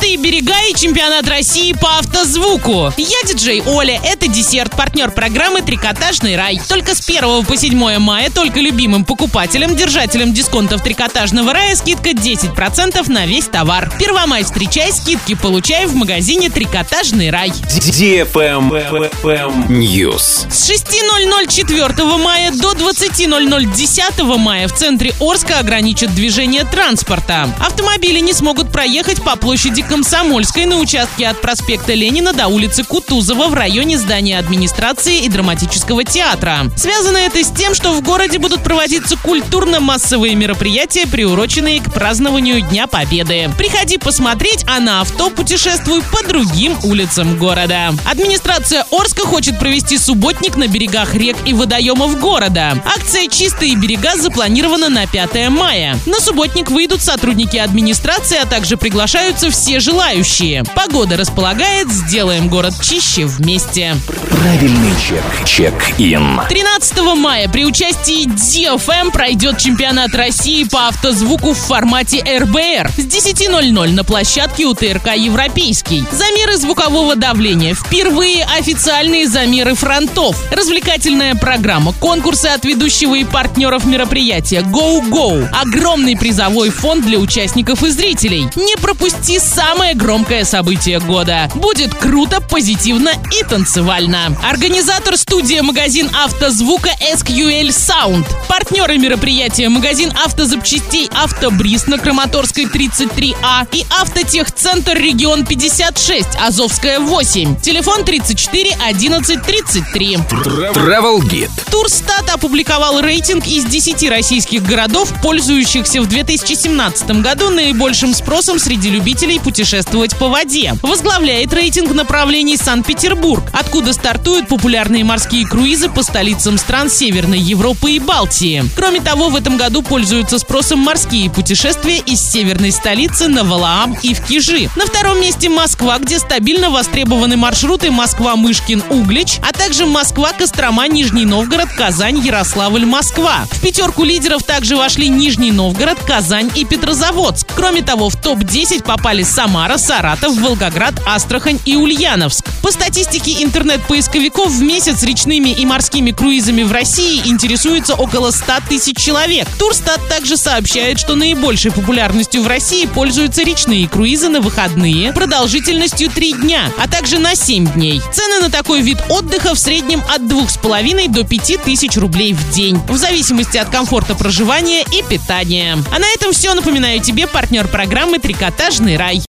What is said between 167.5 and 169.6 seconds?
дней. Цены на такой вид отдыха в